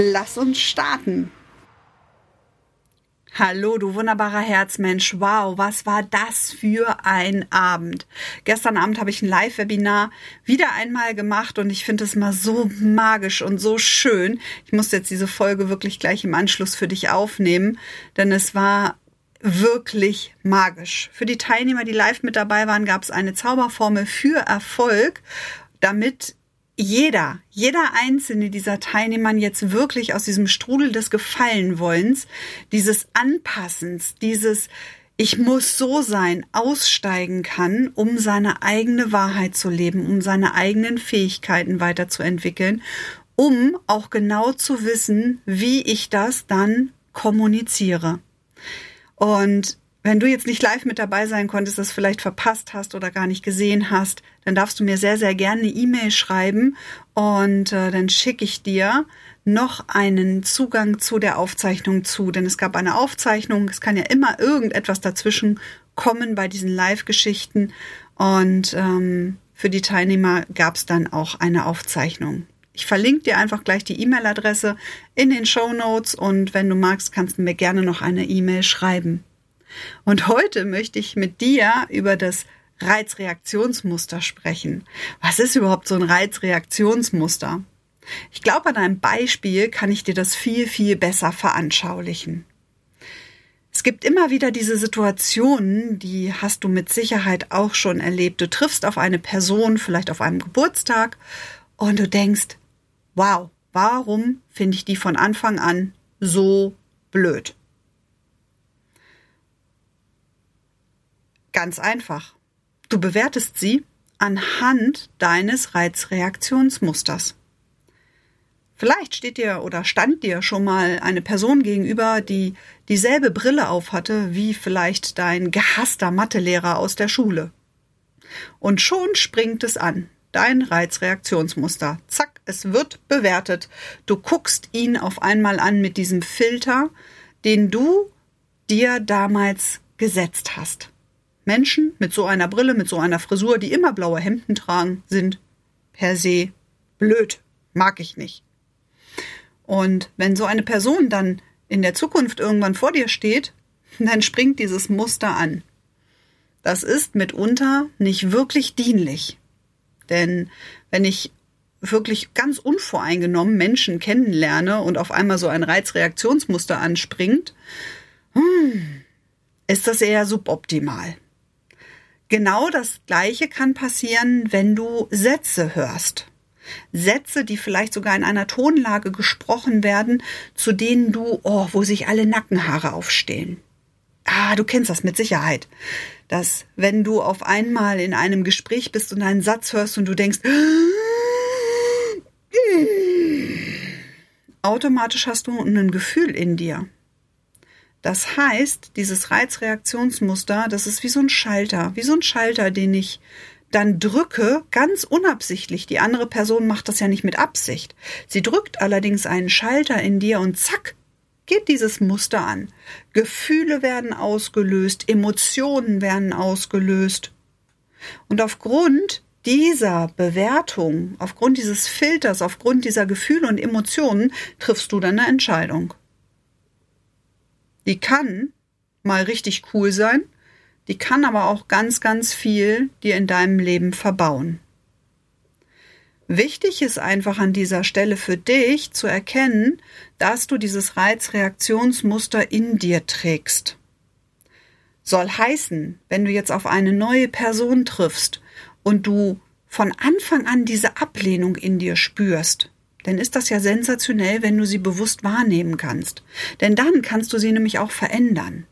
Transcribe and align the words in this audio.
Lass 0.00 0.38
uns 0.38 0.60
starten. 0.60 1.32
Hallo, 3.34 3.78
du 3.78 3.94
wunderbarer 3.94 4.38
Herzmensch. 4.38 5.16
Wow, 5.18 5.58
was 5.58 5.86
war 5.86 6.04
das 6.04 6.52
für 6.52 7.04
ein 7.04 7.50
Abend? 7.50 8.06
Gestern 8.44 8.76
Abend 8.76 9.00
habe 9.00 9.10
ich 9.10 9.22
ein 9.22 9.28
Live-Webinar 9.28 10.12
wieder 10.44 10.72
einmal 10.74 11.16
gemacht 11.16 11.58
und 11.58 11.68
ich 11.70 11.84
finde 11.84 12.04
es 12.04 12.14
mal 12.14 12.32
so 12.32 12.70
magisch 12.78 13.42
und 13.42 13.58
so 13.58 13.76
schön. 13.76 14.40
Ich 14.66 14.72
muss 14.72 14.92
jetzt 14.92 15.10
diese 15.10 15.26
Folge 15.26 15.68
wirklich 15.68 15.98
gleich 15.98 16.22
im 16.22 16.34
Anschluss 16.34 16.76
für 16.76 16.86
dich 16.86 17.10
aufnehmen, 17.10 17.76
denn 18.16 18.30
es 18.30 18.54
war 18.54 18.98
wirklich 19.40 20.32
magisch. 20.44 21.10
Für 21.12 21.26
die 21.26 21.38
Teilnehmer, 21.38 21.82
die 21.82 21.90
live 21.90 22.22
mit 22.22 22.36
dabei 22.36 22.68
waren, 22.68 22.84
gab 22.84 23.02
es 23.02 23.10
eine 23.10 23.34
Zauberformel 23.34 24.06
für 24.06 24.38
Erfolg, 24.38 25.22
damit 25.80 26.36
jeder, 26.80 27.40
jeder 27.50 27.90
einzelne 28.00 28.50
dieser 28.50 28.78
Teilnehmer 28.78 29.34
jetzt 29.34 29.72
wirklich 29.72 30.14
aus 30.14 30.22
diesem 30.22 30.46
Strudel 30.46 30.92
des 30.92 31.10
Gefallenwollens, 31.10 32.28
dieses 32.70 33.08
Anpassens, 33.14 34.14
dieses 34.22 34.68
ich 35.20 35.36
muss 35.36 35.76
so 35.76 36.00
sein, 36.00 36.46
aussteigen 36.52 37.42
kann, 37.42 37.90
um 37.96 38.18
seine 38.18 38.62
eigene 38.62 39.10
Wahrheit 39.10 39.56
zu 39.56 39.68
leben, 39.68 40.06
um 40.06 40.20
seine 40.20 40.54
eigenen 40.54 40.96
Fähigkeiten 40.96 41.80
weiterzuentwickeln, 41.80 42.82
um 43.34 43.76
auch 43.88 44.10
genau 44.10 44.52
zu 44.52 44.84
wissen, 44.84 45.42
wie 45.44 45.82
ich 45.82 46.08
das 46.08 46.46
dann 46.46 46.92
kommuniziere. 47.12 48.20
Und 49.16 49.78
wenn 50.08 50.20
du 50.20 50.26
jetzt 50.26 50.46
nicht 50.46 50.62
live 50.62 50.86
mit 50.86 50.98
dabei 50.98 51.26
sein 51.26 51.48
konntest, 51.48 51.76
das 51.76 51.92
vielleicht 51.92 52.22
verpasst 52.22 52.72
hast 52.72 52.94
oder 52.94 53.10
gar 53.10 53.26
nicht 53.26 53.44
gesehen 53.44 53.90
hast, 53.90 54.22
dann 54.46 54.54
darfst 54.54 54.80
du 54.80 54.84
mir 54.84 54.96
sehr, 54.96 55.18
sehr 55.18 55.34
gerne 55.34 55.60
eine 55.60 55.70
E-Mail 55.70 56.10
schreiben 56.10 56.78
und 57.12 57.72
äh, 57.74 57.90
dann 57.90 58.08
schicke 58.08 58.42
ich 58.42 58.62
dir 58.62 59.04
noch 59.44 59.86
einen 59.88 60.42
Zugang 60.42 60.98
zu 60.98 61.18
der 61.18 61.38
Aufzeichnung 61.38 62.04
zu. 62.04 62.30
Denn 62.30 62.46
es 62.46 62.56
gab 62.56 62.74
eine 62.74 62.96
Aufzeichnung, 62.96 63.68
es 63.68 63.82
kann 63.82 63.98
ja 63.98 64.04
immer 64.04 64.40
irgendetwas 64.40 65.02
dazwischen 65.02 65.60
kommen 65.94 66.34
bei 66.34 66.48
diesen 66.48 66.70
Live-Geschichten 66.70 67.74
und 68.14 68.72
ähm, 68.72 69.36
für 69.52 69.68
die 69.68 69.82
Teilnehmer 69.82 70.46
gab 70.54 70.76
es 70.76 70.86
dann 70.86 71.12
auch 71.12 71.38
eine 71.40 71.66
Aufzeichnung. 71.66 72.46
Ich 72.72 72.86
verlinke 72.86 73.24
dir 73.24 73.36
einfach 73.36 73.62
gleich 73.62 73.84
die 73.84 74.00
E-Mail-Adresse 74.00 74.76
in 75.14 75.28
den 75.28 75.44
Show 75.44 75.74
Notes 75.74 76.14
und 76.14 76.54
wenn 76.54 76.70
du 76.70 76.76
magst, 76.76 77.12
kannst 77.12 77.36
du 77.36 77.42
mir 77.42 77.54
gerne 77.54 77.82
noch 77.82 78.00
eine 78.00 78.24
E-Mail 78.24 78.62
schreiben. 78.62 79.24
Und 80.04 80.28
heute 80.28 80.64
möchte 80.64 80.98
ich 80.98 81.16
mit 81.16 81.40
dir 81.40 81.86
über 81.88 82.16
das 82.16 82.44
Reizreaktionsmuster 82.80 84.20
sprechen. 84.20 84.84
Was 85.20 85.38
ist 85.38 85.56
überhaupt 85.56 85.88
so 85.88 85.94
ein 85.94 86.02
Reizreaktionsmuster? 86.02 87.62
Ich 88.32 88.42
glaube, 88.42 88.68
an 88.70 88.76
einem 88.76 89.00
Beispiel 89.00 89.68
kann 89.68 89.90
ich 89.90 90.04
dir 90.04 90.14
das 90.14 90.34
viel, 90.34 90.66
viel 90.66 90.96
besser 90.96 91.32
veranschaulichen. 91.32 92.44
Es 93.70 93.82
gibt 93.82 94.04
immer 94.04 94.30
wieder 94.30 94.50
diese 94.50 94.76
Situationen, 94.78 95.98
die 95.98 96.32
hast 96.32 96.64
du 96.64 96.68
mit 96.68 96.88
Sicherheit 96.88 97.52
auch 97.52 97.74
schon 97.74 98.00
erlebt. 98.00 98.40
Du 98.40 98.48
triffst 98.48 98.84
auf 98.84 98.98
eine 98.98 99.18
Person, 99.18 99.78
vielleicht 99.78 100.10
auf 100.10 100.20
einem 100.20 100.40
Geburtstag, 100.40 101.16
und 101.76 101.98
du 101.98 102.08
denkst, 102.08 102.56
wow, 103.14 103.50
warum 103.72 104.40
finde 104.48 104.76
ich 104.76 104.84
die 104.84 104.96
von 104.96 105.16
Anfang 105.16 105.58
an 105.60 105.92
so 106.18 106.74
blöd? 107.12 107.54
Ganz 111.58 111.80
einfach. 111.80 112.36
Du 112.88 113.00
bewertest 113.00 113.58
sie 113.58 113.84
anhand 114.18 115.10
deines 115.18 115.74
Reizreaktionsmusters. 115.74 117.34
Vielleicht 118.76 119.16
steht 119.16 119.38
dir 119.38 119.64
oder 119.64 119.84
stand 119.84 120.22
dir 120.22 120.40
schon 120.40 120.62
mal 120.62 121.00
eine 121.00 121.20
Person 121.20 121.64
gegenüber, 121.64 122.20
die 122.20 122.54
dieselbe 122.88 123.32
Brille 123.32 123.70
aufhatte 123.70 124.36
wie 124.36 124.54
vielleicht 124.54 125.18
dein 125.18 125.50
gehasster 125.50 126.12
Mathelehrer 126.12 126.78
aus 126.78 126.94
der 126.94 127.08
Schule. 127.08 127.50
Und 128.60 128.80
schon 128.80 129.16
springt 129.16 129.64
es 129.64 129.76
an. 129.76 130.08
Dein 130.30 130.62
Reizreaktionsmuster. 130.62 131.98
Zack, 132.06 132.40
es 132.44 132.72
wird 132.72 133.00
bewertet. 133.08 133.68
Du 134.06 134.16
guckst 134.16 134.68
ihn 134.70 134.96
auf 134.96 135.22
einmal 135.22 135.58
an 135.58 135.80
mit 135.80 135.96
diesem 135.96 136.22
Filter, 136.22 136.90
den 137.44 137.72
du 137.72 138.12
dir 138.70 139.00
damals 139.00 139.80
gesetzt 139.96 140.56
hast. 140.56 140.92
Menschen 141.48 141.94
mit 141.98 142.12
so 142.12 142.26
einer 142.26 142.46
Brille, 142.46 142.74
mit 142.74 142.90
so 142.90 142.98
einer 142.98 143.18
Frisur, 143.18 143.56
die 143.56 143.72
immer 143.72 143.94
blaue 143.94 144.20
Hemden 144.20 144.54
tragen, 144.54 145.02
sind 145.06 145.40
per 145.94 146.14
se 146.14 146.52
blöd. 146.98 147.40
Mag 147.72 148.00
ich 148.00 148.18
nicht. 148.18 148.42
Und 149.64 150.10
wenn 150.18 150.36
so 150.36 150.44
eine 150.44 150.62
Person 150.62 151.08
dann 151.08 151.40
in 151.68 151.80
der 151.80 151.94
Zukunft 151.94 152.38
irgendwann 152.38 152.74
vor 152.74 152.92
dir 152.92 153.08
steht, 153.08 153.54
dann 153.98 154.20
springt 154.20 154.58
dieses 154.58 154.90
Muster 154.90 155.36
an. 155.36 155.62
Das 156.62 156.82
ist 156.82 157.14
mitunter 157.14 157.86
nicht 157.98 158.30
wirklich 158.30 158.74
dienlich. 158.74 159.38
Denn 160.10 160.50
wenn 160.90 161.06
ich 161.06 161.32
wirklich 161.80 162.34
ganz 162.34 162.58
unvoreingenommen 162.58 163.56
Menschen 163.56 164.00
kennenlerne 164.00 164.82
und 164.82 164.98
auf 164.98 165.10
einmal 165.10 165.38
so 165.38 165.48
ein 165.48 165.62
Reizreaktionsmuster 165.62 166.78
anspringt, 166.78 167.54
hm, 168.34 169.02
ist 169.66 169.86
das 169.86 170.02
eher 170.02 170.26
suboptimal. 170.26 171.16
Genau 172.28 172.68
das 172.68 173.00
Gleiche 173.06 173.48
kann 173.48 173.72
passieren, 173.72 174.44
wenn 174.50 174.76
du 174.76 175.08
Sätze 175.10 175.74
hörst. 175.74 176.26
Sätze, 176.92 177.44
die 177.46 177.56
vielleicht 177.56 177.94
sogar 177.94 178.14
in 178.14 178.24
einer 178.24 178.46
Tonlage 178.46 179.10
gesprochen 179.10 179.82
werden, 179.82 180.22
zu 180.54 180.72
denen 180.72 181.10
du, 181.12 181.40
oh, 181.42 181.68
wo 181.72 181.82
sich 181.82 182.06
alle 182.06 182.26
Nackenhaare 182.26 182.92
aufstehen. 182.92 183.62
Ah, 184.24 184.54
du 184.56 184.64
kennst 184.64 184.90
das 184.90 185.04
mit 185.04 185.16
Sicherheit. 185.16 185.68
Dass, 186.28 186.66
wenn 186.76 187.02
du 187.02 187.22
auf 187.22 187.42
einmal 187.42 187.98
in 187.98 188.12
einem 188.12 188.44
Gespräch 188.44 188.92
bist 188.92 189.10
und 189.14 189.22
einen 189.22 189.40
Satz 189.40 189.72
hörst 189.72 189.96
und 189.96 190.04
du 190.04 190.14
denkst, 190.14 190.40
automatisch 194.60 195.26
hast 195.26 195.46
du 195.46 195.58
ein 195.58 195.90
Gefühl 195.90 196.30
in 196.32 196.58
dir. 196.58 196.86
Das 198.02 198.36
heißt, 198.36 198.92
dieses 198.96 199.30
Reizreaktionsmuster, 199.30 200.66
das 200.70 200.86
ist 200.86 201.02
wie 201.02 201.08
so 201.08 201.20
ein 201.20 201.28
Schalter, 201.28 201.92
wie 201.94 202.02
so 202.02 202.14
ein 202.14 202.22
Schalter, 202.22 202.70
den 202.70 202.94
ich 202.94 203.20
dann 203.70 203.98
drücke, 203.98 204.62
ganz 204.70 205.04
unabsichtlich. 205.04 205.86
Die 205.86 205.98
andere 205.98 206.26
Person 206.26 206.66
macht 206.66 206.88
das 206.88 207.00
ja 207.00 207.08
nicht 207.08 207.24
mit 207.24 207.38
Absicht. 207.38 207.94
Sie 208.26 208.42
drückt 208.42 208.80
allerdings 208.80 209.26
einen 209.26 209.50
Schalter 209.50 210.00
in 210.00 210.20
dir 210.20 210.40
und 210.40 210.58
zack, 210.58 210.94
geht 211.46 211.68
dieses 211.68 212.00
Muster 212.00 212.46
an. 212.46 212.68
Gefühle 213.12 213.82
werden 213.82 214.12
ausgelöst, 214.12 215.08
Emotionen 215.08 216.00
werden 216.00 216.32
ausgelöst. 216.32 217.32
Und 218.28 218.40
aufgrund 218.40 219.22
dieser 219.44 220.08
Bewertung, 220.16 221.16
aufgrund 221.18 221.58
dieses 221.58 221.88
Filters, 221.88 222.42
aufgrund 222.42 222.84
dieser 222.84 223.06
Gefühle 223.06 223.48
und 223.48 223.58
Emotionen 223.58 224.32
triffst 224.58 224.92
du 224.92 225.00
dann 225.00 225.18
eine 225.18 225.28
Entscheidung. 225.28 225.94
Die 227.88 227.98
kann 227.98 228.52
mal 229.02 229.22
richtig 229.22 229.62
cool 229.72 229.92
sein, 229.92 230.24
die 230.88 230.98
kann 230.98 231.24
aber 231.24 231.46
auch 231.46 231.68
ganz, 231.68 232.02
ganz 232.02 232.34
viel 232.34 232.90
dir 233.02 233.16
in 233.16 233.26
deinem 233.26 233.58
Leben 233.58 233.94
verbauen. 233.94 234.60
Wichtig 236.26 236.82
ist 236.82 236.98
einfach 236.98 237.38
an 237.38 237.54
dieser 237.54 237.84
Stelle 237.84 238.18
für 238.18 238.36
dich 238.36 238.92
zu 238.92 239.06
erkennen, 239.06 239.80
dass 240.18 240.46
du 240.46 240.58
dieses 240.58 240.98
Reizreaktionsmuster 240.98 242.52
in 242.52 242.76
dir 242.76 243.06
trägst. 243.06 243.78
Soll 245.02 245.30
heißen, 245.30 245.98
wenn 246.10 246.26
du 246.26 246.30
jetzt 246.30 246.52
auf 246.52 246.66
eine 246.66 246.92
neue 246.92 247.28
Person 247.28 247.86
triffst 247.86 248.42
und 248.82 249.06
du 249.06 249.40
von 249.66 249.92
Anfang 249.92 250.46
an 250.46 250.66
diese 250.66 250.98
Ablehnung 250.98 251.56
in 251.56 251.78
dir 251.78 251.96
spürst, 251.96 252.70
dann 253.08 253.16
ist 253.16 253.36
das 253.36 253.48
ja 253.48 253.58
sensationell, 253.58 254.42
wenn 254.42 254.58
du 254.58 254.66
sie 254.66 254.76
bewusst 254.76 255.24
wahrnehmen 255.24 255.78
kannst. 255.78 256.22
Denn 256.60 256.74
dann 256.74 257.00
kannst 257.00 257.32
du 257.32 257.38
sie 257.38 257.52
nämlich 257.52 257.78
auch 257.78 257.90
verändern. 257.90 258.66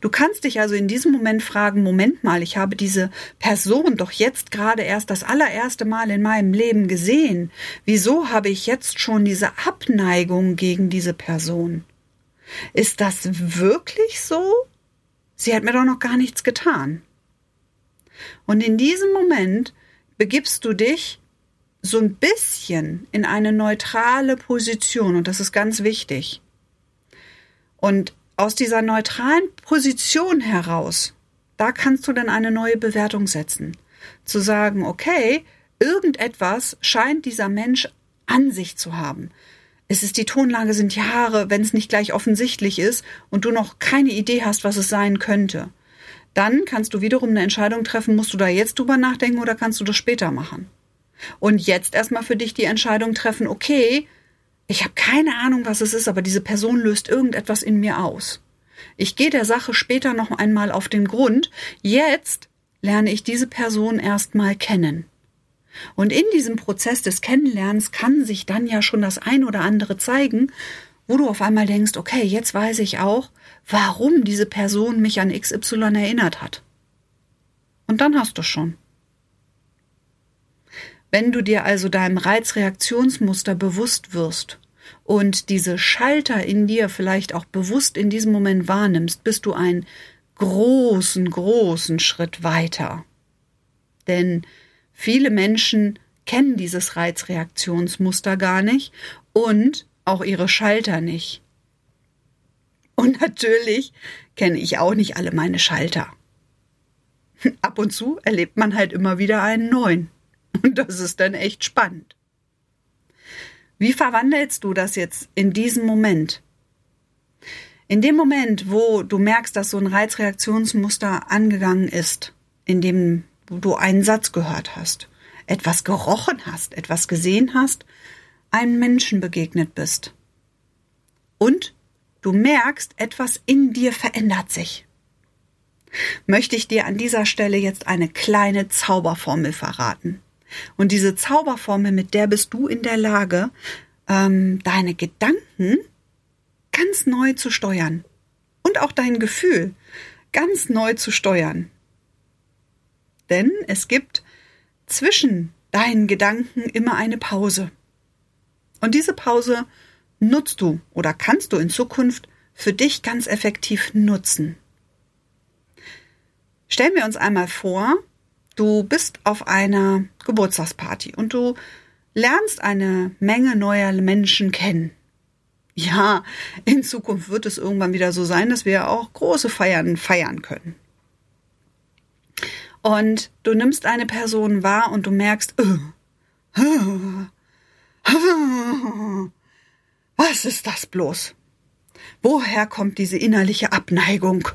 Du 0.00 0.08
kannst 0.08 0.42
dich 0.42 0.60
also 0.60 0.74
in 0.74 0.88
diesem 0.88 1.12
Moment 1.12 1.40
fragen, 1.40 1.84
Moment 1.84 2.24
mal, 2.24 2.42
ich 2.42 2.56
habe 2.56 2.74
diese 2.74 3.10
Person 3.38 3.96
doch 3.96 4.10
jetzt 4.10 4.50
gerade 4.50 4.82
erst 4.82 5.08
das 5.08 5.22
allererste 5.22 5.84
Mal 5.84 6.10
in 6.10 6.20
meinem 6.20 6.52
Leben 6.52 6.88
gesehen. 6.88 7.52
Wieso 7.84 8.30
habe 8.30 8.48
ich 8.48 8.66
jetzt 8.66 8.98
schon 8.98 9.24
diese 9.24 9.56
Abneigung 9.64 10.56
gegen 10.56 10.90
diese 10.90 11.14
Person? 11.14 11.84
Ist 12.72 13.00
das 13.00 13.28
wirklich 13.30 14.20
so? 14.20 14.52
Sie 15.36 15.54
hat 15.54 15.62
mir 15.62 15.72
doch 15.72 15.84
noch 15.84 16.00
gar 16.00 16.16
nichts 16.16 16.42
getan. 16.42 17.02
Und 18.46 18.62
in 18.62 18.76
diesem 18.76 19.12
Moment 19.12 19.72
begibst 20.18 20.64
du 20.64 20.74
dich 20.74 21.19
so 21.82 21.98
ein 21.98 22.14
bisschen 22.14 23.06
in 23.12 23.24
eine 23.24 23.52
neutrale 23.52 24.36
Position 24.36 25.16
und 25.16 25.28
das 25.28 25.40
ist 25.40 25.52
ganz 25.52 25.82
wichtig. 25.82 26.42
Und 27.76 28.14
aus 28.36 28.54
dieser 28.54 28.82
neutralen 28.82 29.44
Position 29.64 30.40
heraus, 30.40 31.14
da 31.56 31.72
kannst 31.72 32.06
du 32.08 32.12
dann 32.12 32.28
eine 32.28 32.50
neue 32.50 32.76
Bewertung 32.76 33.26
setzen. 33.26 33.76
Zu 34.24 34.40
sagen, 34.40 34.84
okay, 34.84 35.44
irgendetwas 35.78 36.76
scheint 36.80 37.24
dieser 37.24 37.48
Mensch 37.48 37.88
an 38.26 38.50
sich 38.50 38.76
zu 38.76 38.96
haben. 38.96 39.30
Es 39.88 40.02
ist 40.02 40.18
die 40.18 40.24
Tonlage 40.24 40.72
sind 40.72 40.94
Jahre, 40.94 41.50
wenn 41.50 41.62
es 41.62 41.72
nicht 41.72 41.88
gleich 41.88 42.12
offensichtlich 42.12 42.78
ist 42.78 43.04
und 43.28 43.44
du 43.44 43.50
noch 43.50 43.78
keine 43.78 44.10
Idee 44.10 44.42
hast, 44.44 44.62
was 44.62 44.76
es 44.76 44.88
sein 44.88 45.18
könnte. 45.18 45.68
Dann 46.32 46.64
kannst 46.64 46.94
du 46.94 47.00
wiederum 47.00 47.30
eine 47.30 47.42
Entscheidung 47.42 47.82
treffen, 47.82 48.14
musst 48.14 48.32
du 48.32 48.36
da 48.36 48.46
jetzt 48.46 48.78
drüber 48.78 48.96
nachdenken 48.96 49.40
oder 49.40 49.54
kannst 49.54 49.80
du 49.80 49.84
das 49.84 49.96
später 49.96 50.30
machen? 50.30 50.68
Und 51.38 51.66
jetzt 51.66 51.94
erstmal 51.94 52.22
für 52.22 52.36
dich 52.36 52.54
die 52.54 52.64
Entscheidung 52.64 53.14
treffen, 53.14 53.46
okay, 53.46 54.06
ich 54.66 54.82
habe 54.82 54.92
keine 54.94 55.36
Ahnung, 55.36 55.66
was 55.66 55.80
es 55.80 55.94
ist, 55.94 56.08
aber 56.08 56.22
diese 56.22 56.40
Person 56.40 56.76
löst 56.76 57.08
irgendetwas 57.08 57.62
in 57.62 57.80
mir 57.80 57.98
aus. 57.98 58.40
Ich 58.96 59.16
gehe 59.16 59.30
der 59.30 59.44
Sache 59.44 59.74
später 59.74 60.14
noch 60.14 60.30
einmal 60.30 60.70
auf 60.70 60.88
den 60.88 61.06
Grund. 61.08 61.50
Jetzt 61.82 62.48
lerne 62.82 63.10
ich 63.10 63.24
diese 63.24 63.46
Person 63.46 63.98
erstmal 63.98 64.54
kennen. 64.54 65.06
Und 65.94 66.12
in 66.12 66.24
diesem 66.32 66.56
Prozess 66.56 67.02
des 67.02 67.20
Kennenlernens 67.20 67.92
kann 67.92 68.24
sich 68.24 68.46
dann 68.46 68.66
ja 68.66 68.82
schon 68.82 69.02
das 69.02 69.18
ein 69.18 69.44
oder 69.44 69.60
andere 69.60 69.96
zeigen, 69.96 70.52
wo 71.06 71.16
du 71.16 71.28
auf 71.28 71.42
einmal 71.42 71.66
denkst, 71.66 71.96
okay, 71.96 72.22
jetzt 72.22 72.54
weiß 72.54 72.78
ich 72.78 72.98
auch, 72.98 73.30
warum 73.68 74.24
diese 74.24 74.46
Person 74.46 75.00
mich 75.00 75.20
an 75.20 75.32
XY 75.32 75.94
erinnert 75.94 76.42
hat. 76.42 76.62
Und 77.86 78.00
dann 78.00 78.18
hast 78.18 78.38
du 78.38 78.42
schon. 78.42 78.76
Wenn 81.10 81.32
du 81.32 81.42
dir 81.42 81.64
also 81.64 81.88
deinem 81.88 82.18
Reizreaktionsmuster 82.18 83.54
bewusst 83.54 84.14
wirst 84.14 84.58
und 85.04 85.48
diese 85.48 85.76
Schalter 85.76 86.44
in 86.44 86.66
dir 86.66 86.88
vielleicht 86.88 87.34
auch 87.34 87.44
bewusst 87.44 87.96
in 87.96 88.10
diesem 88.10 88.32
Moment 88.32 88.68
wahrnimmst, 88.68 89.24
bist 89.24 89.46
du 89.46 89.52
einen 89.52 89.86
großen, 90.36 91.28
großen 91.28 91.98
Schritt 91.98 92.42
weiter. 92.42 93.04
Denn 94.06 94.42
viele 94.92 95.30
Menschen 95.30 95.98
kennen 96.26 96.56
dieses 96.56 96.96
Reizreaktionsmuster 96.96 98.36
gar 98.36 98.62
nicht 98.62 98.92
und 99.32 99.86
auch 100.04 100.22
ihre 100.22 100.48
Schalter 100.48 101.00
nicht. 101.00 101.42
Und 102.94 103.20
natürlich 103.20 103.92
kenne 104.36 104.58
ich 104.58 104.78
auch 104.78 104.94
nicht 104.94 105.16
alle 105.16 105.32
meine 105.32 105.58
Schalter. 105.58 106.12
Ab 107.62 107.78
und 107.78 107.92
zu 107.92 108.18
erlebt 108.22 108.56
man 108.56 108.74
halt 108.74 108.92
immer 108.92 109.18
wieder 109.18 109.42
einen 109.42 109.70
neuen. 109.70 110.10
Und 110.62 110.78
das 110.78 111.00
ist 111.00 111.20
dann 111.20 111.34
echt 111.34 111.64
spannend. 111.64 112.16
Wie 113.78 113.92
verwandelst 113.92 114.62
du 114.64 114.74
das 114.74 114.94
jetzt 114.94 115.28
in 115.34 115.52
diesem 115.52 115.86
Moment? 115.86 116.42
In 117.88 118.02
dem 118.02 118.14
Moment, 118.14 118.70
wo 118.70 119.02
du 119.02 119.18
merkst, 119.18 119.56
dass 119.56 119.70
so 119.70 119.78
ein 119.78 119.86
Reizreaktionsmuster 119.86 121.30
angegangen 121.30 121.88
ist, 121.88 122.34
in 122.64 122.80
dem 122.80 123.24
du 123.46 123.74
einen 123.74 124.04
Satz 124.04 124.32
gehört 124.32 124.76
hast, 124.76 125.08
etwas 125.46 125.82
gerochen 125.82 126.42
hast, 126.46 126.74
etwas 126.74 127.08
gesehen 127.08 127.54
hast, 127.54 127.84
einem 128.50 128.78
Menschen 128.78 129.20
begegnet 129.20 129.74
bist. 129.74 130.14
Und 131.38 131.74
du 132.20 132.32
merkst, 132.32 132.92
etwas 132.96 133.40
in 133.46 133.72
dir 133.72 133.92
verändert 133.92 134.52
sich. 134.52 134.86
Möchte 136.26 136.54
ich 136.54 136.68
dir 136.68 136.86
an 136.86 136.96
dieser 136.96 137.26
Stelle 137.26 137.56
jetzt 137.56 137.86
eine 137.86 138.08
kleine 138.08 138.68
Zauberformel 138.68 139.52
verraten. 139.52 140.20
Und 140.76 140.92
diese 140.92 141.14
Zauberformel, 141.14 141.92
mit 141.92 142.14
der 142.14 142.26
bist 142.26 142.52
du 142.54 142.66
in 142.66 142.82
der 142.82 142.96
Lage, 142.96 143.50
ähm, 144.08 144.60
deine 144.62 144.94
Gedanken 144.94 145.78
ganz 146.72 147.06
neu 147.06 147.32
zu 147.34 147.50
steuern. 147.50 148.04
Und 148.62 148.80
auch 148.80 148.92
dein 148.92 149.18
Gefühl 149.18 149.74
ganz 150.32 150.68
neu 150.68 150.94
zu 150.94 151.10
steuern. 151.10 151.70
Denn 153.30 153.50
es 153.68 153.88
gibt 153.88 154.22
zwischen 154.86 155.52
deinen 155.70 156.06
Gedanken 156.06 156.62
immer 156.62 156.96
eine 156.96 157.16
Pause. 157.16 157.70
Und 158.80 158.94
diese 158.94 159.14
Pause 159.14 159.66
nutzt 160.18 160.60
du 160.60 160.80
oder 160.92 161.14
kannst 161.14 161.52
du 161.52 161.58
in 161.58 161.70
Zukunft 161.70 162.28
für 162.54 162.72
dich 162.72 163.02
ganz 163.02 163.26
effektiv 163.26 163.94
nutzen. 163.94 164.56
Stellen 166.68 166.94
wir 166.94 167.04
uns 167.04 167.16
einmal 167.16 167.48
vor, 167.48 167.96
Du 168.56 168.82
bist 168.82 169.20
auf 169.24 169.46
einer 169.46 170.04
Geburtstagsparty 170.24 171.14
und 171.16 171.32
du 171.32 171.54
lernst 172.14 172.62
eine 172.62 173.12
Menge 173.20 173.56
neuer 173.56 173.92
Menschen 173.92 174.52
kennen. 174.52 174.90
Ja, 175.74 176.24
in 176.64 176.82
Zukunft 176.82 177.30
wird 177.30 177.46
es 177.46 177.56
irgendwann 177.56 177.92
wieder 177.92 178.12
so 178.12 178.24
sein, 178.24 178.50
dass 178.50 178.64
wir 178.64 178.88
auch 178.88 179.12
große 179.12 179.48
Feiern 179.48 179.96
feiern 179.96 180.42
können. 180.42 180.74
Und 182.82 183.30
du 183.42 183.54
nimmst 183.54 183.86
eine 183.86 184.06
Person 184.06 184.62
wahr 184.62 184.90
und 184.92 185.06
du 185.06 185.10
merkst, 185.10 185.54
äh, 185.58 185.78
was 190.16 190.44
ist 190.44 190.66
das 190.66 190.86
bloß? 190.86 191.34
Woher 192.22 192.66
kommt 192.66 192.98
diese 192.98 193.16
innerliche 193.16 193.72
Abneigung? 193.72 194.48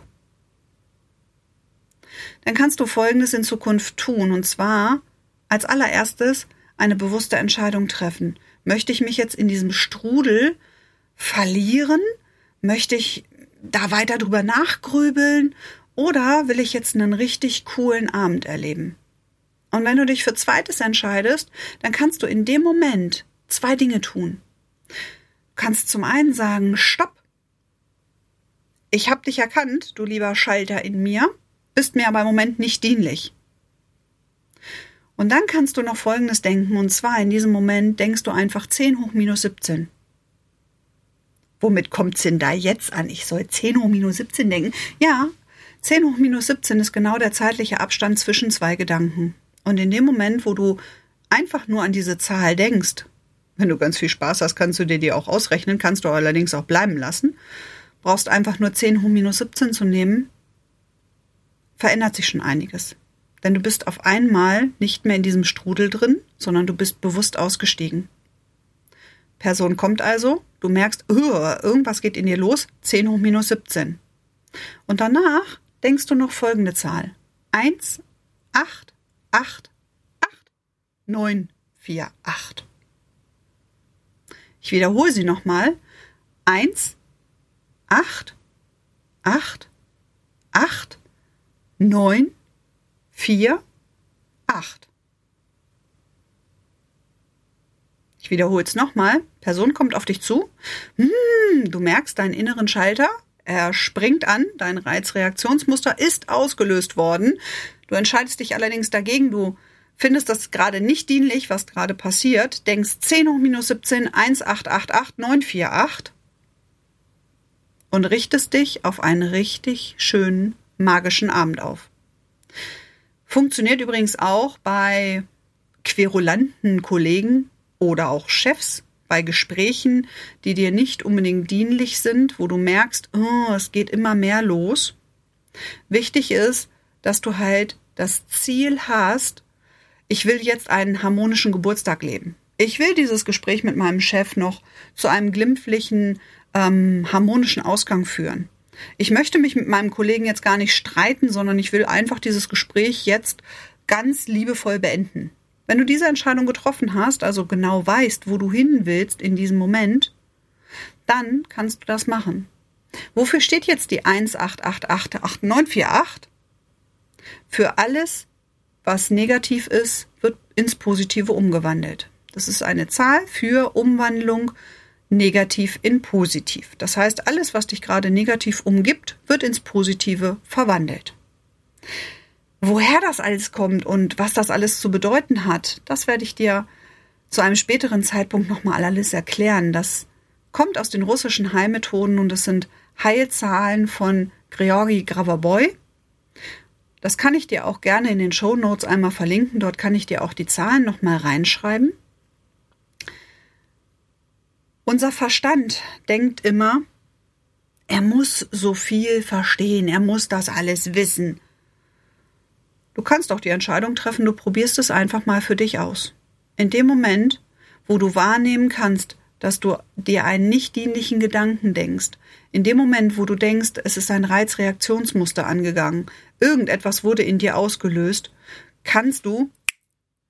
Dann 2.45 2.53
kannst 2.53 2.79
du 2.79 2.85
Folgendes 2.85 3.33
in 3.33 3.43
Zukunft 3.43 3.97
tun. 3.97 4.31
Und 4.31 4.45
zwar 4.45 5.01
als 5.49 5.65
allererstes 5.65 6.47
eine 6.77 6.95
bewusste 6.95 7.35
Entscheidung 7.35 7.87
treffen. 7.87 8.39
Möchte 8.63 8.91
ich 8.91 9.01
mich 9.01 9.17
jetzt 9.17 9.35
in 9.35 9.47
diesem 9.47 9.71
Strudel 9.71 10.55
verlieren? 11.15 12.01
Möchte 12.61 12.95
ich 12.95 13.25
da 13.61 13.91
weiter 13.91 14.17
drüber 14.17 14.43
nachgrübeln? 14.43 15.55
Oder 15.95 16.47
will 16.47 16.59
ich 16.59 16.73
jetzt 16.73 16.95
einen 16.95 17.13
richtig 17.13 17.65
coolen 17.65 18.09
Abend 18.09 18.45
erleben? 18.45 18.95
Und 19.71 19.83
wenn 19.83 19.97
du 19.97 20.05
dich 20.05 20.23
für 20.23 20.33
zweites 20.33 20.81
entscheidest, 20.81 21.51
dann 21.81 21.91
kannst 21.91 22.21
du 22.21 22.27
in 22.27 22.45
dem 22.45 22.61
Moment 22.61 23.25
zwei 23.47 23.75
Dinge 23.75 24.01
tun. 24.01 24.41
Du 24.87 24.93
kannst 25.55 25.89
zum 25.89 26.03
einen 26.03 26.33
sagen, 26.33 26.77
stopp. 26.77 27.13
Ich 28.91 29.09
hab 29.09 29.23
dich 29.23 29.39
erkannt, 29.39 29.97
du 29.97 30.05
lieber 30.05 30.35
Schalter 30.35 30.85
in 30.85 31.01
mir 31.01 31.29
bist 31.75 31.95
mir 31.95 32.07
aber 32.07 32.21
im 32.21 32.27
Moment 32.27 32.57
nicht 32.57 32.83
dienlich. 32.83 33.33
Und 35.17 35.29
dann 35.29 35.45
kannst 35.47 35.77
du 35.77 35.81
noch 35.81 35.97
Folgendes 35.97 36.41
denken, 36.41 36.77
und 36.77 36.89
zwar 36.89 37.19
in 37.19 37.29
diesem 37.29 37.51
Moment 37.51 37.99
denkst 37.99 38.23
du 38.23 38.31
einfach 38.31 38.67
10 38.67 38.99
hoch 38.99 39.13
minus 39.13 39.43
17. 39.43 39.89
Womit 41.61 41.89
kommt's 41.89 42.23
denn 42.23 42.39
da 42.39 42.51
jetzt 42.51 42.91
an? 42.93 43.09
Ich 43.09 43.25
soll 43.25 43.47
10 43.47 43.81
hoch 43.81 43.87
minus 43.87 44.17
17 44.17 44.49
denken. 44.49 44.73
Ja, 44.99 45.29
10 45.81 46.03
hoch 46.03 46.17
minus 46.17 46.47
17 46.47 46.79
ist 46.79 46.91
genau 46.91 47.17
der 47.17 47.31
zeitliche 47.31 47.79
Abstand 47.79 48.19
zwischen 48.19 48.51
zwei 48.51 48.75
Gedanken. 48.75 49.35
Und 49.63 49.79
in 49.79 49.91
dem 49.91 50.05
Moment, 50.05 50.45
wo 50.45 50.53
du 50.53 50.77
einfach 51.29 51.67
nur 51.67 51.83
an 51.83 51.91
diese 51.91 52.17
Zahl 52.17 52.55
denkst, 52.55 53.05
wenn 53.57 53.69
du 53.69 53.77
ganz 53.77 53.97
viel 53.97 54.09
Spaß 54.09 54.41
hast, 54.41 54.55
kannst 54.55 54.79
du 54.79 54.85
dir 54.85 54.99
die 54.99 55.13
auch 55.13 55.29
ausrechnen, 55.29 55.77
kannst 55.77 56.03
du 56.03 56.09
allerdings 56.09 56.53
auch 56.53 56.65
bleiben 56.65 56.97
lassen, 56.97 57.37
brauchst 58.01 58.27
einfach 58.27 58.59
nur 58.59 58.73
10 58.73 59.01
hoch 59.01 59.07
minus 59.07 59.37
17 59.37 59.71
zu 59.71 59.85
nehmen 59.85 60.29
verändert 61.85 62.15
sich 62.15 62.27
schon 62.27 62.41
einiges. 62.41 62.95
Denn 63.43 63.53
du 63.53 63.59
bist 63.59 63.85
auf 63.85 64.05
einmal 64.05 64.69
nicht 64.79 65.05
mehr 65.05 65.17
in 65.17 65.21
diesem 65.21 65.43
Strudel 65.43 65.91
drin, 65.91 66.19
sondern 66.39 66.65
du 66.65 66.73
bist 66.73 66.99
bewusst 66.99 67.37
ausgestiegen. 67.37 68.09
Person 69.37 69.77
kommt 69.77 70.01
also, 70.01 70.43
du 70.61 70.69
merkst, 70.69 71.05
irgendwas 71.07 72.01
geht 72.01 72.17
in 72.17 72.25
dir 72.25 72.37
los, 72.37 72.65
10 72.81 73.07
hoch 73.07 73.17
minus 73.19 73.49
17. 73.49 73.99
Und 74.87 74.99
danach 74.99 75.59
denkst 75.83 76.07
du 76.07 76.15
noch 76.15 76.31
folgende 76.31 76.73
Zahl. 76.73 77.13
1, 77.51 78.01
8, 78.53 78.91
8, 79.29 79.69
8, 80.21 80.51
9, 81.05 81.49
4, 81.75 82.07
8. 82.23 82.65
Ich 84.59 84.71
wiederhole 84.71 85.11
sie 85.11 85.23
nochmal. 85.23 85.77
1, 86.45 86.97
8, 87.89 88.35
8, 89.21 89.69
8, 90.51 90.97
neun, 91.77 92.31
vier, 93.11 93.61
acht. 94.47 94.87
Ich 98.21 98.31
wiederhole 98.31 98.63
es 98.63 98.73
nochmal. 98.75 99.21
Person 99.41 99.73
kommt 99.73 99.95
auf 99.95 100.05
dich 100.05 100.21
zu. 100.21 100.49
Hm, 100.95 101.69
du 101.69 101.79
merkst 101.79 102.17
deinen 102.17 102.33
inneren 102.33 102.67
Schalter. 102.67 103.07
Er 103.43 103.73
springt 103.73 104.27
an, 104.27 104.45
dein 104.57 104.79
Reizreaktionsmuster 104.79 105.99
ist 105.99 106.29
ausgelöst 106.29 106.97
worden. 106.97 107.39
Du 107.87 107.93
entscheidest 107.93 108.39
dich 108.39 108.55
allerdings 108.55 108.89
dagegen, 108.89 109.29
du 109.29 109.55
findest 109.95 110.29
das 110.29 110.49
gerade 110.49 110.81
nicht 110.81 111.09
dienlich, 111.09 111.51
was 111.51 111.67
gerade 111.67 111.93
passiert, 111.93 112.65
denkst 112.65 112.99
10 113.01 113.27
hoch 113.27 113.37
minus 113.37 113.67
17, 113.67 114.07
1888, 114.07 115.17
948 115.17 116.13
und 117.91 118.05
richtest 118.05 118.53
dich 118.53 118.83
auf 118.83 118.99
einen 118.99 119.21
richtig 119.21 119.93
schönen 119.97 120.55
magischen 120.77 121.29
Abend 121.29 121.61
auf. 121.61 121.89
Funktioniert 123.25 123.81
übrigens 123.81 124.17
auch 124.17 124.57
bei 124.59 125.23
querulanten 125.83 126.81
Kollegen 126.81 127.49
oder 127.79 128.09
auch 128.09 128.29
Chefs, 128.29 128.83
bei 129.07 129.21
Gesprächen, 129.21 130.07
die 130.43 130.53
dir 130.53 130.71
nicht 130.71 131.03
unbedingt 131.03 131.51
dienlich 131.51 131.99
sind, 131.99 132.39
wo 132.39 132.47
du 132.47 132.57
merkst, 132.57 133.09
oh, 133.13 133.53
es 133.53 133.71
geht 133.71 133.89
immer 133.89 134.15
mehr 134.15 134.41
los. 134.41 134.95
Wichtig 135.89 136.31
ist, 136.31 136.69
dass 137.01 137.21
du 137.21 137.37
halt 137.37 137.77
das 137.95 138.27
Ziel 138.27 138.79
hast, 138.79 139.43
ich 140.07 140.25
will 140.25 140.39
jetzt 140.41 140.69
einen 140.69 141.01
harmonischen 141.03 141.51
Geburtstag 141.51 142.03
leben. 142.03 142.35
Ich 142.57 142.79
will 142.79 142.93
dieses 142.93 143.25
Gespräch 143.25 143.63
mit 143.63 143.75
meinem 143.75 143.99
Chef 143.99 144.35
noch 144.37 144.61
zu 144.93 145.07
einem 145.07 145.31
glimpflichen, 145.31 146.19
ähm, 146.53 147.07
harmonischen 147.11 147.63
Ausgang 147.63 148.05
führen. 148.05 148.49
Ich 148.97 149.11
möchte 149.11 149.39
mich 149.39 149.55
mit 149.55 149.67
meinem 149.67 149.89
Kollegen 149.89 150.25
jetzt 150.25 150.41
gar 150.41 150.57
nicht 150.57 150.75
streiten, 150.75 151.29
sondern 151.29 151.59
ich 151.59 151.71
will 151.71 151.85
einfach 151.85 152.19
dieses 152.19 152.49
Gespräch 152.49 153.05
jetzt 153.05 153.41
ganz 153.87 154.27
liebevoll 154.27 154.79
beenden. 154.79 155.31
Wenn 155.67 155.77
du 155.77 155.85
diese 155.85 156.07
Entscheidung 156.07 156.45
getroffen 156.45 156.93
hast, 156.93 157.23
also 157.23 157.45
genau 157.45 157.85
weißt, 157.85 158.29
wo 158.29 158.37
du 158.37 158.51
hin 158.51 158.81
willst 158.83 159.21
in 159.21 159.35
diesem 159.35 159.57
Moment, 159.57 160.13
dann 161.05 161.43
kannst 161.49 161.81
du 161.81 161.85
das 161.85 162.07
machen. 162.07 162.47
Wofür 163.13 163.41
steht 163.41 163.65
jetzt 163.65 163.91
die 163.91 164.05
188888948? 164.05 166.29
Für 167.47 167.77
alles, 167.77 168.27
was 168.83 169.09
negativ 169.09 169.67
ist, 169.67 170.07
wird 170.21 170.37
ins 170.55 170.75
Positive 170.75 171.33
umgewandelt. 171.33 172.09
Das 172.31 172.47
ist 172.47 172.63
eine 172.63 172.87
Zahl 172.87 173.27
für 173.27 173.75
Umwandlung 173.75 174.51
negativ 175.09 175.79
in 175.81 176.01
positiv. 176.01 176.71
Das 176.77 176.97
heißt, 176.97 177.27
alles, 177.27 177.53
was 177.53 177.67
dich 177.67 177.81
gerade 177.81 178.11
negativ 178.11 178.61
umgibt, 178.65 179.17
wird 179.27 179.43
ins 179.43 179.59
Positive 179.59 180.37
verwandelt. 180.43 181.13
Woher 182.61 182.99
das 183.01 183.19
alles 183.19 183.51
kommt 183.51 183.85
und 183.85 184.17
was 184.17 184.33
das 184.33 184.49
alles 184.49 184.79
zu 184.79 184.89
bedeuten 184.89 185.45
hat, 185.45 185.81
das 185.85 186.07
werde 186.07 186.23
ich 186.23 186.35
dir 186.35 186.67
zu 187.29 187.41
einem 187.41 187.55
späteren 187.55 188.01
Zeitpunkt 188.01 188.49
nochmal 188.49 188.83
alles 188.83 189.13
erklären. 189.13 189.71
Das 189.73 190.07
kommt 190.51 190.77
aus 190.77 190.89
den 190.89 191.03
russischen 191.03 191.53
Heilmethoden 191.53 192.17
und 192.17 192.31
es 192.31 192.43
sind 192.43 192.67
Heilzahlen 193.03 193.87
von 193.87 194.31
Georgi 194.49 195.03
Gravaboy. 195.03 195.75
Das 197.01 197.17
kann 197.17 197.35
ich 197.35 197.45
dir 197.45 197.67
auch 197.67 197.81
gerne 197.81 198.09
in 198.09 198.19
den 198.19 198.31
Show 198.31 198.55
Notes 198.55 198.85
einmal 198.85 199.11
verlinken. 199.11 199.59
Dort 199.59 199.77
kann 199.77 199.93
ich 199.93 200.05
dir 200.05 200.23
auch 200.23 200.33
die 200.33 200.47
Zahlen 200.47 200.83
nochmal 200.83 201.17
reinschreiben. 201.17 201.93
Unser 204.85 205.11
Verstand 205.11 205.81
denkt 206.07 206.45
immer, 206.45 206.83
er 207.87 208.01
muss 208.01 208.47
so 208.51 208.75
viel 208.75 209.23
verstehen, 209.23 209.87
er 209.87 209.99
muss 209.99 210.27
das 210.27 210.47
alles 210.47 210.93
wissen. 210.93 211.41
Du 212.93 213.01
kannst 213.01 213.31
auch 213.31 213.39
die 213.39 213.49
Entscheidung 213.49 213.95
treffen, 213.95 214.25
du 214.25 214.31
probierst 214.31 214.77
es 214.77 214.91
einfach 214.91 215.25
mal 215.25 215.41
für 215.41 215.55
dich 215.55 215.79
aus. 215.79 216.13
In 216.55 216.69
dem 216.69 216.85
Moment, 216.85 217.43
wo 217.87 217.97
du 217.97 218.13
wahrnehmen 218.13 218.69
kannst, 218.69 219.17
dass 219.39 219.59
du 219.59 219.75
dir 219.95 220.23
einen 220.23 220.49
nicht 220.49 220.75
dienlichen 220.75 221.19
Gedanken 221.19 221.73
denkst, 221.73 222.11
in 222.51 222.63
dem 222.63 222.77
Moment, 222.77 223.17
wo 223.17 223.25
du 223.25 223.35
denkst, 223.35 223.73
es 223.83 223.97
ist 223.97 224.11
ein 224.11 224.23
Reizreaktionsmuster 224.23 225.47
angegangen, 225.47 226.05
irgendetwas 226.39 227.03
wurde 227.03 227.23
in 227.23 227.39
dir 227.39 227.57
ausgelöst, 227.57 228.31
kannst 228.83 229.25
du, 229.25 229.49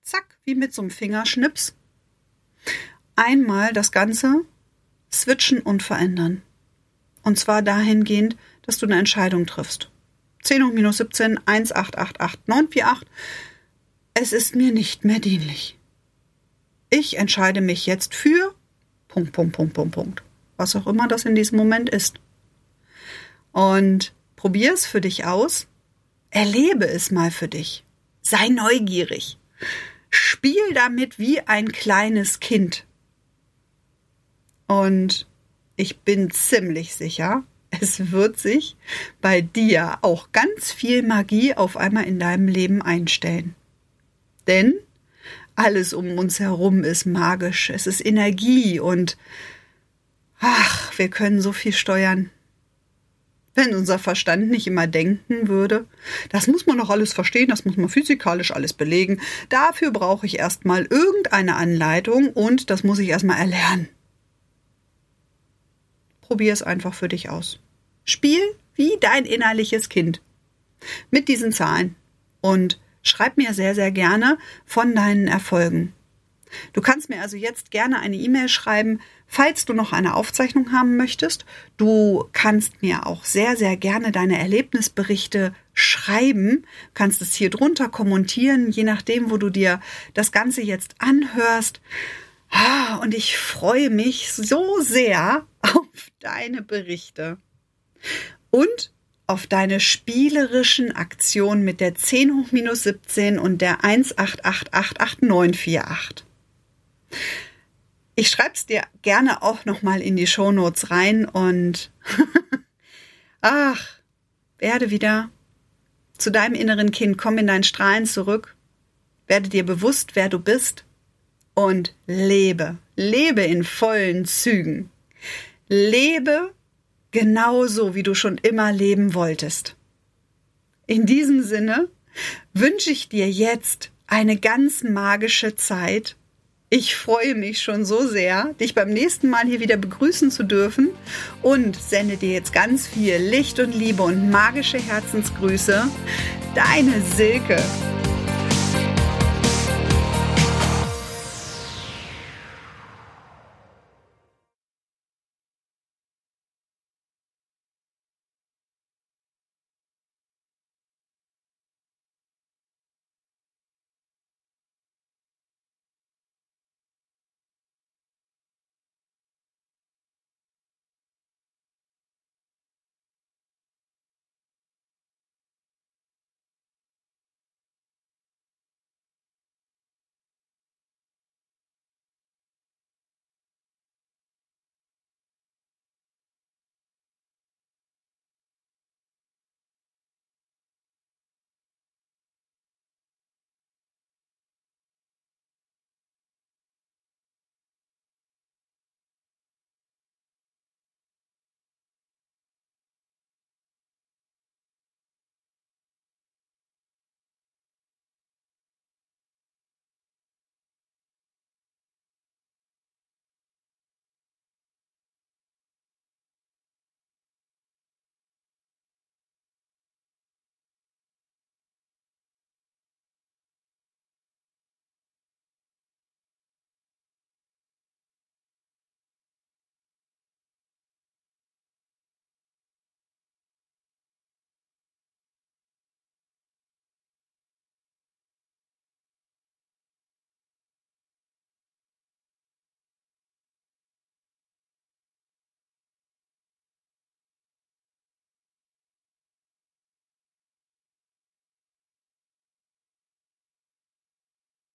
zack, 0.02 0.38
wie 0.46 0.56
mit 0.56 0.74
so 0.74 0.82
einem 0.82 0.92
Fingerschnips, 0.92 1.76
einmal 3.16 3.74
das 3.74 3.92
Ganze 3.92 4.42
switchen 5.12 5.60
und 5.60 5.84
verändern. 5.84 6.42
Und 7.24 7.40
zwar 7.40 7.62
dahingehend, 7.62 8.36
dass 8.64 8.78
du 8.78 8.86
eine 8.86 9.00
Entscheidung 9.00 9.46
triffst. 9.46 9.90
10 10.44 10.64
hoch 10.64 10.74
minus 10.74 10.98
17, 10.98 11.40
1888948. 11.40 13.06
Es 14.14 14.32
ist 14.32 14.56
mir 14.56 14.72
nicht 14.72 15.04
mehr 15.04 15.20
dienlich. 15.20 15.78
Ich 16.90 17.18
entscheide 17.18 17.62
mich 17.62 17.86
jetzt 17.86 18.14
für 18.14 18.54
Punkt, 19.08 19.34
Punkt, 19.34 19.56
Punkt, 19.56 19.74
Punkt, 19.74 19.96
Punkt. 19.96 20.24
Was 20.58 20.76
auch 20.76 20.88
immer 20.88 21.08
das 21.08 21.26
in 21.26 21.36
diesem 21.36 21.58
Moment 21.58 21.90
ist. 21.90 22.20
Und 23.52 24.14
probier 24.36 24.74
es 24.74 24.86
für 24.86 25.02
dich 25.02 25.26
aus. 25.26 25.68
Erlebe 26.30 26.88
es 26.88 27.12
mal 27.12 27.32
für 27.32 27.48
dich. 27.48 27.84
Sei 28.22 28.50
neugierig. 28.50 29.38
Spiel 30.10 30.74
damit 30.74 31.18
wie 31.18 31.42
ein 31.42 31.72
kleines 31.72 32.40
Kind. 32.40 32.86
Und 34.68 35.28
ich 35.76 36.00
bin 36.00 36.32
ziemlich 36.32 36.96
sicher, 36.96 37.44
es 37.82 38.12
wird 38.12 38.40
sich 38.40 38.76
bei 39.22 39.42
dir 39.42 39.98
auch 40.02 40.32
ganz 40.32 40.72
viel 40.72 41.04
Magie 41.04 41.54
auf 41.54 41.78
einmal 41.78 42.06
in 42.06 42.20
deinem 42.20 42.48
Leben 42.48 42.82
einstellen. 42.82 43.56
Denn 44.48 44.76
alles 45.56 45.94
um 45.94 46.18
uns 46.18 46.40
herum 46.40 46.84
ist 46.84 47.06
magisch, 47.06 47.70
es 47.70 47.88
ist 47.88 48.06
Energie 48.06 48.80
und 48.80 49.18
ach, 50.40 50.98
wir 50.98 51.10
können 51.10 51.42
so 51.42 51.54
viel 51.54 51.74
steuern. 51.74 52.30
Wenn 53.58 53.74
unser 53.74 54.00
Verstand 54.00 54.50
nicht 54.50 54.68
immer 54.68 54.86
denken 54.86 55.48
würde, 55.48 55.86
das 56.30 56.48
muss 56.48 56.66
man 56.66 56.78
doch 56.78 56.90
alles 56.90 57.14
verstehen, 57.14 57.48
das 57.48 57.64
muss 57.64 57.78
man 57.78 57.88
physikalisch 57.88 58.52
alles 58.52 58.74
belegen, 58.74 59.22
dafür 59.48 59.92
brauche 59.92 60.26
ich 60.26 60.40
erstmal 60.40 60.86
irgendeine 60.86 61.56
Anleitung 61.56 62.32
und 62.34 62.70
das 62.70 62.84
muss 62.84 63.00
ich 63.00 63.08
erstmal 63.08 63.40
erlernen. 63.40 63.88
Probier 66.28 66.54
es 66.54 66.62
einfach 66.62 66.94
für 66.94 67.08
dich 67.08 67.30
aus. 67.30 67.60
Spiel 68.04 68.42
wie 68.76 68.98
dein 69.00 69.26
innerliches 69.26 69.90
Kind 69.90 70.22
mit 71.10 71.28
diesen 71.28 71.52
Zahlen 71.52 71.96
und 72.42 72.80
Schreib 73.06 73.38
mir 73.38 73.54
sehr, 73.54 73.76
sehr 73.76 73.92
gerne 73.92 74.40
von 74.66 74.96
deinen 74.96 75.28
Erfolgen. 75.28 75.94
Du 76.74 76.82
kannst 76.82 77.08
mir 77.10 77.22
also 77.22 77.38
jetzt 77.38 77.70
gerne 77.70 78.00
eine 78.00 78.16
E-Mail 78.16 78.50
schreiben, 78.50 79.00
falls 79.28 79.66
du 79.66 79.74
noch 79.74 79.94
eine 79.94 80.16
Aufzeichnung 80.16 80.72
haben 80.72 80.98
möchtest. 80.98 81.46
Du 81.78 82.28
kannst 82.34 82.82
mir 82.82 83.06
auch 83.06 83.24
sehr, 83.24 83.58
sehr 83.58 83.78
gerne 83.78 84.12
deine 84.12 84.40
Erlebnisberichte 84.40 85.54
schreiben, 85.74 86.66
kannst 86.96 87.22
es 87.22 87.36
hier 87.36 87.52
drunter 87.52 87.90
kommentieren, 87.90 88.72
je 88.72 88.84
nachdem, 88.84 89.30
wo 89.30 89.38
du 89.38 89.52
dir 89.52 89.80
das 90.16 90.32
Ganze 90.32 90.64
jetzt 90.64 90.96
anhörst. 90.98 91.82
Ah, 92.50 92.98
und 92.98 93.14
ich 93.14 93.38
freue 93.38 93.90
mich 93.90 94.34
so 94.34 94.82
sehr 94.82 95.48
auf 95.62 96.12
deine 96.20 96.62
Berichte. 96.62 97.38
Und 98.50 98.92
auf 99.28 99.48
deine 99.48 99.80
spielerischen 99.80 100.96
Aktionen 100.96 101.64
mit 101.64 101.80
der 101.80 101.96
10 101.96 102.36
hoch 102.36 102.52
minus 102.52 102.84
17 102.84 103.40
und 103.40 103.60
der 103.60 103.80
188888948. 103.82 106.24
Ich 108.16 108.30
schreib's 108.30 108.66
dir 108.66 108.84
gerne 109.02 109.42
auch 109.42 109.64
nochmal 109.66 110.02
in 110.02 110.16
die 110.16 110.28
Shownotes 110.28 110.92
rein 110.92 111.26
und 111.26 111.92
ach, 113.42 113.88
werde 114.58 114.90
wieder 114.90 115.30
zu 116.18 116.32
deinem 116.32 116.56
inneren 116.56 116.92
Kind, 116.92 117.18
komm 117.18 117.40
in 117.40 117.48
dein 117.48 117.64
Strahlen 117.64 118.06
zurück, 118.06 118.56
werde 119.28 119.50
dir 119.50 119.66
bewusst, 119.66 120.16
wer 120.16 120.30
du 120.30 120.40
bist 120.40 120.86
und 121.56 121.96
lebe, 122.06 122.78
lebe 122.96 123.42
in 123.42 123.64
vollen 123.64 124.26
Zügen. 124.26 124.92
Lebe 125.68 126.52
genauso 127.12 127.96
wie 127.96 128.04
du 128.04 128.14
schon 128.14 128.38
immer 128.38 128.72
leben 128.72 129.16
wolltest. 129.16 129.76
In 130.86 131.06
diesem 131.06 131.42
Sinne 131.42 131.88
wünsche 132.54 132.92
ich 132.92 133.10
dir 133.10 133.30
jetzt 133.30 133.90
eine 134.06 134.38
ganz 134.38 134.84
magische 134.84 135.56
Zeit. 135.56 136.16
Ich 136.70 136.96
freue 136.96 137.36
mich 137.36 137.62
schon 137.62 137.86
so 137.86 138.06
sehr, 138.08 138.54
dich 138.60 138.76
beim 138.76 138.90
nächsten 138.90 139.30
Mal 139.30 139.46
hier 139.46 139.60
wieder 139.60 139.78
begrüßen 139.78 140.30
zu 140.30 140.44
dürfen 140.44 140.90
und 141.42 141.76
sende 141.76 142.18
dir 142.18 142.34
jetzt 142.34 142.54
ganz 142.54 142.86
viel 142.86 143.16
Licht 143.18 143.60
und 143.60 143.74
Liebe 143.74 144.04
und 144.04 144.30
magische 144.30 144.78
Herzensgrüße. 144.78 145.86
Deine 146.54 147.02
Silke. 147.16 147.58